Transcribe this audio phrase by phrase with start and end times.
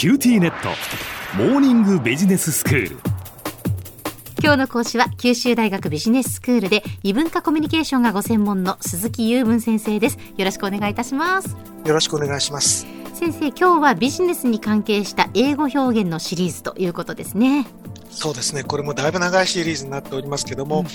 [0.00, 0.70] QTnet。
[1.36, 2.96] モーニングビジネススクール。
[4.42, 10.16] 今日の講師は九州大学ビジネススクールで異文化コミュニケーションがご専門の鈴木右文先生です。
[10.38, 11.54] よろしくお願いいたします。
[11.84, 12.86] よろしくお願いします。
[13.12, 17.66] 先生今日はビジネスに関係した英語表現のシリーズということですね
[18.10, 18.64] そうですね。
[18.64, 20.86] これもだいぶ長いシリーズになっておりますけども、うん、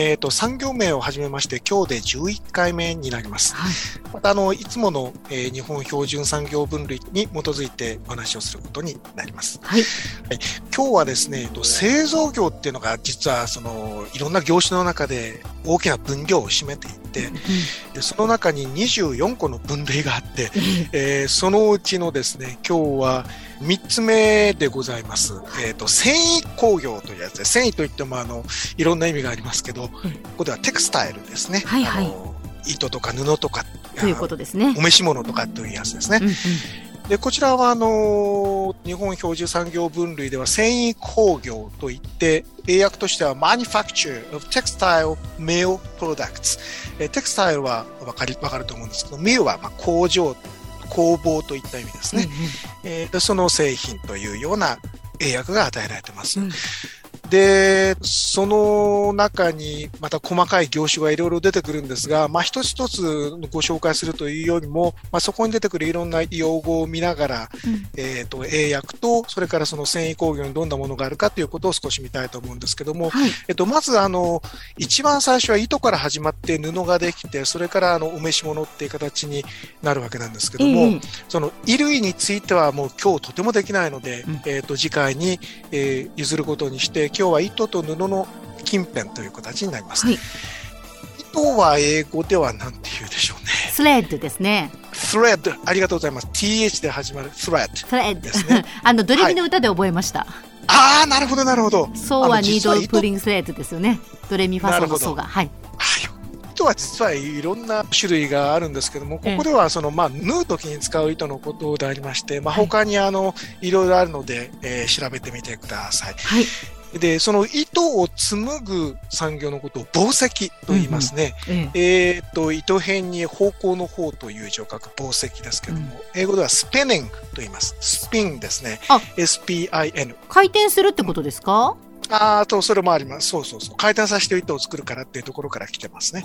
[0.00, 3.54] えっ、と、産業名を始めまして、今日で11回目になります。
[3.54, 3.72] はい、
[4.14, 9.58] また、あの、いつもの、えー、日本標準産業分類に基づいてお話をすることになります。
[9.62, 9.80] はい。
[9.80, 10.38] はい、
[10.74, 17.34] 今日はですね、えっと、製造業っていうのが、実は、その、いろんな業種の中で大きな分量を占めていて、うん、
[17.94, 20.50] でその中に24個の分類があって、
[20.92, 23.26] えー、そのうちのですね、今日は、
[23.62, 25.34] 3つ目でございます。
[25.64, 28.44] えっ、ー、と、繊維工業というやつで、繊維といっても、あの、
[28.76, 29.90] いろんな意味がありますけど、こ
[30.38, 31.62] こではテクスタイルですね。
[31.66, 32.12] はいはい。
[32.66, 33.64] 糸とか布とか。
[33.98, 34.74] ということですね。
[34.78, 36.18] お召し物とかというやつですね。
[36.22, 36.34] うんうん
[37.10, 46.60] で、こちらは、あの、日本標準産業分類では繊維工業といって、英訳としては Manufacture of Textile Mill Products。
[47.00, 50.36] えテクスタイルはわかり、わかると思うんですけど、ミルはま工場
[50.90, 52.24] 工房といった意味ですね。
[52.24, 52.38] うんうん、
[52.84, 54.78] えー、その製品というような
[55.18, 56.40] 英訳が与えられてます。
[56.40, 56.50] うん
[57.30, 74.42] で、その中にまた細かい業種がいろいろ出てくるんですが、まあ一つ一つご紹介するというよりも、まあそこに出てくるいろんな用語を見ながら、うん、えっ、と、英訳と、それからその繊維工業にどんなものがあるかということを少し見たいと思うんですけども、はい、えっと、まずあの、
[74.76, 79.44] 一番最初は糸から始まって布ができて、それからあの、お召し物っていう形に
[79.82, 85.38] なるわけなんですけども、その衣類についてはもう今日とてもできないので、うん、えっ、と、次回に、
[85.70, 88.26] えー、譲ることにして、今日は糸と布の
[88.64, 90.06] 近辺という形になります。
[90.06, 90.16] はい、
[91.18, 93.46] 糸は英語では何て言うでしょうね。
[93.70, 94.70] スレッドですね。
[94.94, 96.28] スレッド、ありがとうございます。
[96.28, 98.20] th で始まるスレッド。
[98.22, 98.64] ですね。
[98.82, 100.20] あの、ドレミの歌で覚えました。
[100.20, 100.28] はい、
[100.68, 101.90] ああ、なるほど、なるほど。
[101.94, 104.00] そうはニードプリングスレッドですよね。
[104.30, 105.24] ドレミファソのソが。
[105.24, 105.50] はい。
[106.54, 116.14] 糸は実はいろんな種類があるんですけども、ここではその、まあ、縫う時に使う糸のことでありまして、まあ、他にあの、いろいろあるので、えー、調べてみてください。
[116.14, 116.44] はい。
[116.98, 121.34] で、その糸を紡ぐ産業のことを紡績と言いますね。
[121.48, 127.76] うんうん、えっ、と、糸辺に方向の方という字を書く紡績ですけども、うん、英語ではスペニングと言います。
[127.80, 128.80] スピンですね。
[129.16, 130.14] SPIN。
[130.28, 131.76] 回転するってことですか？
[132.10, 133.28] ああと、それもあります。
[133.28, 133.76] そうそうそう。
[133.76, 136.22] 回転させて糸を作るからっていうところから来てますね。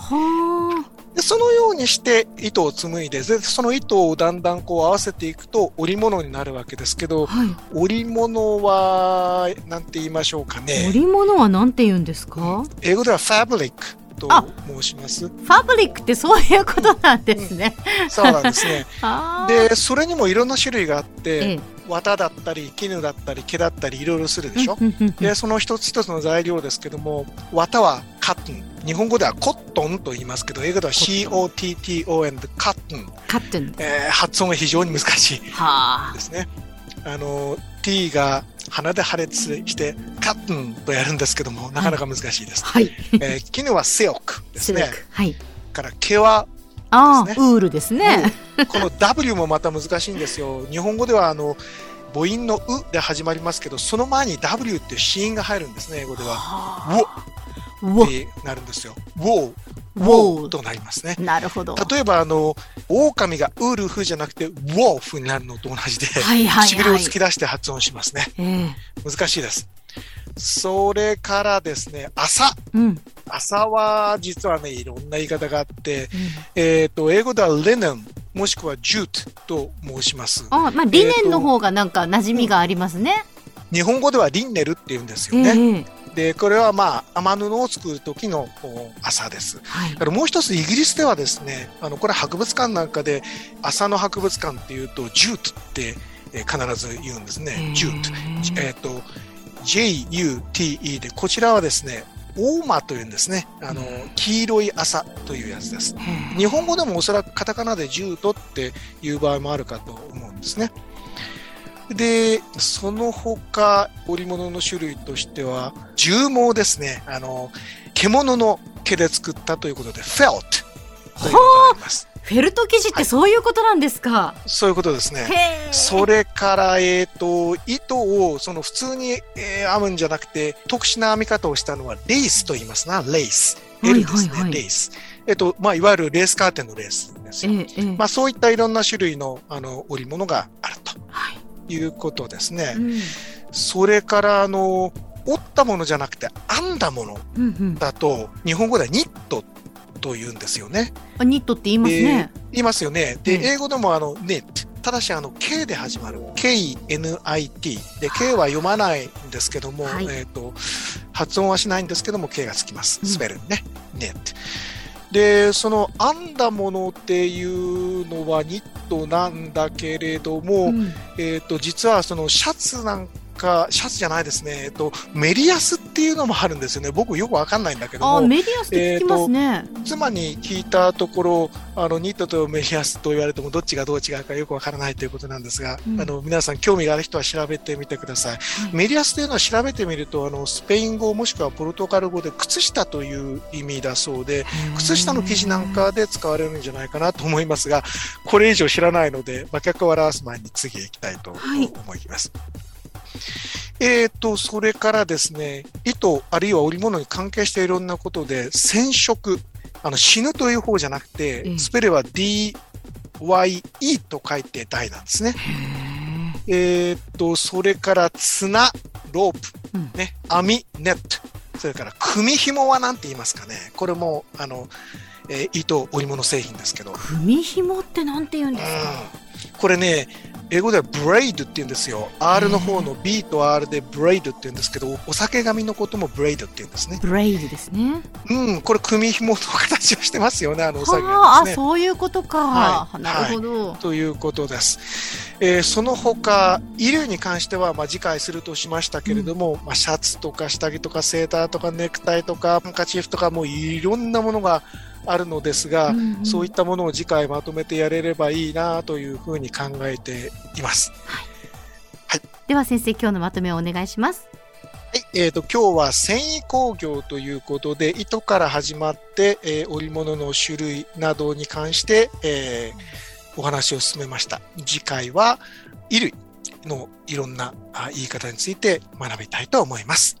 [1.14, 10.88] でそのようにして糸を紡いで、でその糸をだんだんこう合わせていくと織物になるわけですけど、はい、織物は、なんて言いましょうかね。
[10.90, 12.64] 織物はなんて言うんですか？
[12.82, 13.84] 英語ではファブリック。
[14.18, 14.30] と
[14.66, 15.28] 申します。
[15.28, 17.76] ファブリックってそういうことなんですね。
[18.04, 18.86] うん、そうなんですね。
[19.46, 24.76] で、それにもいろんな種類があって、ええ、綿だったり絹だったり毛だったりいろいろするでしょ？
[25.20, 28.86] でその一つ一つの材料ですけども綿はカットン。
[28.86, 33.06] 日本語ではコットンと言いますけど英語では COTTON でカットン。
[33.26, 36.48] カットン、えー、発音が非常に難しいですね。
[37.04, 42.90] あの T が鼻で破裂してカットンとやるんですけどもなかなか難しいです、はい。
[43.14, 44.90] えー、絹はセオクですね。
[45.10, 45.36] はい。
[45.72, 46.46] から毛は
[46.90, 48.32] ああ、ウールですね。
[48.68, 50.66] この W もまた難しいんですよ。
[50.70, 51.56] 日本語ではあの
[52.14, 57.04] 母音の「う」で始まりますけどその前に W っていう子音が入るんですね英語では。
[57.82, 58.94] ウォってなるんですよ。
[59.16, 59.52] ウォー
[59.96, 61.16] ウォーとなりますね。
[61.18, 61.74] なるほど。
[61.90, 62.54] 例えば、あの、
[62.88, 68.26] 狼がウルフじゃなくて、ウォーフになるのと同じで、はいはいはい、唇を突き出して発音しますね。
[68.38, 69.68] えー、難しいです。
[70.36, 72.54] それからですね、朝。
[72.74, 76.08] うん、朝は実はね、いろんな言い方があって、うん、
[76.56, 78.04] えっ、と、英語では linen、
[78.36, 80.46] もしくは jute と申します。
[80.50, 83.24] あ、まあ、リネンの方がなんか馴染みがありますね。
[83.72, 85.48] うん、日本語ではリンネルって言うんですよね。
[85.50, 88.48] えーで、これはまあ、雨布を作る時の
[89.02, 89.60] 朝です。
[89.62, 93.22] はい、からもう一つ、イギリスではですね、あの、これ博物館なんかで、
[93.60, 95.94] 朝の博物館っていうと、ジュートって、
[96.32, 97.70] えー、必ず言うんですね。
[97.74, 98.60] ジュート。
[98.62, 99.02] えっ、ー、と、
[99.64, 102.04] J-U-T-E で、こちらはですね、
[102.36, 103.46] オーマというんですね。
[103.62, 103.82] あの、
[104.14, 105.94] 黄色い朝というやつです。
[106.36, 108.72] 日本語でもおそらくカタカナでジュートって
[109.02, 110.72] いう場合もあるかと思うんですね。
[111.88, 117.02] で、その他、織物の種類としては、絨毛ですね。
[117.06, 117.50] あの、
[117.94, 121.36] 獣の毛で作ったということで、フェルトという。
[122.26, 125.28] フェルト生地ってそういうことなんですか、はい、そういうことですね。
[125.70, 133.62] それから、えっ、ー、と、糸を、その普通に、えー、編むんじゃなくて、特殊な編み方をしたのは、レースと言いますな、レース。
[133.84, 134.90] L ですね、はいはいはい、レース。
[135.28, 137.52] えっ、と、まあ、いわゆるレースカーテンのレースですよ。
[137.52, 140.92] えーえー、まあ、そういったいろんな種類の、あの、織物があると。
[141.08, 141.38] はい
[141.68, 142.74] いうことですね。
[142.76, 143.00] うん
[143.52, 144.92] それから、あの、
[145.24, 149.42] 折ったものじゃなくて編んだものうんうんだと、日本語ではニット
[149.98, 150.92] と言うんですよね。
[151.18, 152.30] あニットって言いますね。
[152.52, 153.18] 言いますよね。
[153.22, 154.66] で、うん英語でもあの、knit。
[154.82, 156.20] ただし、あの、K で始まる。
[156.36, 157.78] K-N-I-T。
[158.00, 160.54] で、K は読まないんですけども、はいえっ、と、
[161.12, 163.00] 発音はしないんですけども、K がつきます。
[163.02, 163.64] うんスペルにね。
[163.96, 164.14] knit。
[165.10, 173.12] で、その編んだものっていうのはニットなんだけれども、うんえっ、と、実はそのシャツなんか、
[173.70, 174.64] シャツじゃないですね。
[174.64, 176.90] えっ、と、メリヤスっていうのもあるんですよね。
[176.90, 178.18] 僕よくわかんないんだけども。
[178.18, 179.64] あメディアスって聞きますね。
[179.84, 188.38] 妻に聞いたところ、あの、ニットとメリヤスと言われてもどっちがどう違うかよくわからないということなんですが、うんあの、皆さん興味がある人は調べてみてください。
[188.72, 194.46] メリヤスというのは調べてみると、あの、スペイン語もしくはポルトガル語で靴下という意味だそうで、
[194.76, 197.82] 靴下の生地なんかで使われるんじゃないかなと思いますが、
[198.24, 202.32] これ以上知らないので、馬脚を表す前に次へ行きたいとはい思います。
[203.80, 209.38] えーと、それからですね、糸あるいは織物に関係していろんなことで、染色、
[209.82, 212.54] あの死ぬという方じゃなくええて、スペルは DYE
[214.08, 215.34] と書いて大なんですね。
[216.48, 218.70] えーと、それから綱、
[219.12, 219.38] ロープ、
[219.74, 223.56] うんね、網、ネット、それから組紐は何て言いますかね。
[223.76, 224.68] これも、あの、
[225.28, 228.90] えー糸織物製品ですけど、組紐ってなんて言うんですか？
[228.90, 228.96] うん
[229.58, 230.06] これね、
[230.50, 232.08] 英語ではブレイドって言うんですよ。
[232.20, 237.00] R の方の B と R でブレイドって言うんですけど、お酒紙のこともブレイドって言うんですね。
[237.02, 238.00] ブレイドですね。
[238.30, 241.54] うん、これ組紐の形をしてますよね、あのお酒はあ、あ、がですね。
[241.56, 242.46] そういうことか。
[242.46, 243.72] はいなるほど。
[243.74, 244.78] ということです。
[245.40, 254.62] えーその他、衣類に関しては、まあ、次回するとしましたけれども、まあ、シャツとか下着とかセーターとかネクタイとかハンカチーフとかもういろんなものが
[255.06, 256.26] あるのですが、うんうん。
[256.26, 260.92] そういったものを次回まとめてやれればいいなというふうに考えています。
[262.46, 264.28] では先生、今日のまとめをお願いします。
[264.32, 274.40] はい、えー、と今日は繊維工業ということで糸から始まって、えー織物の種類などに関して、えーお話を進めました。
[274.64, 275.38] 次回は
[275.90, 276.14] 衣類
[276.66, 280.20] のいろんなあ言い方について学びたいと思います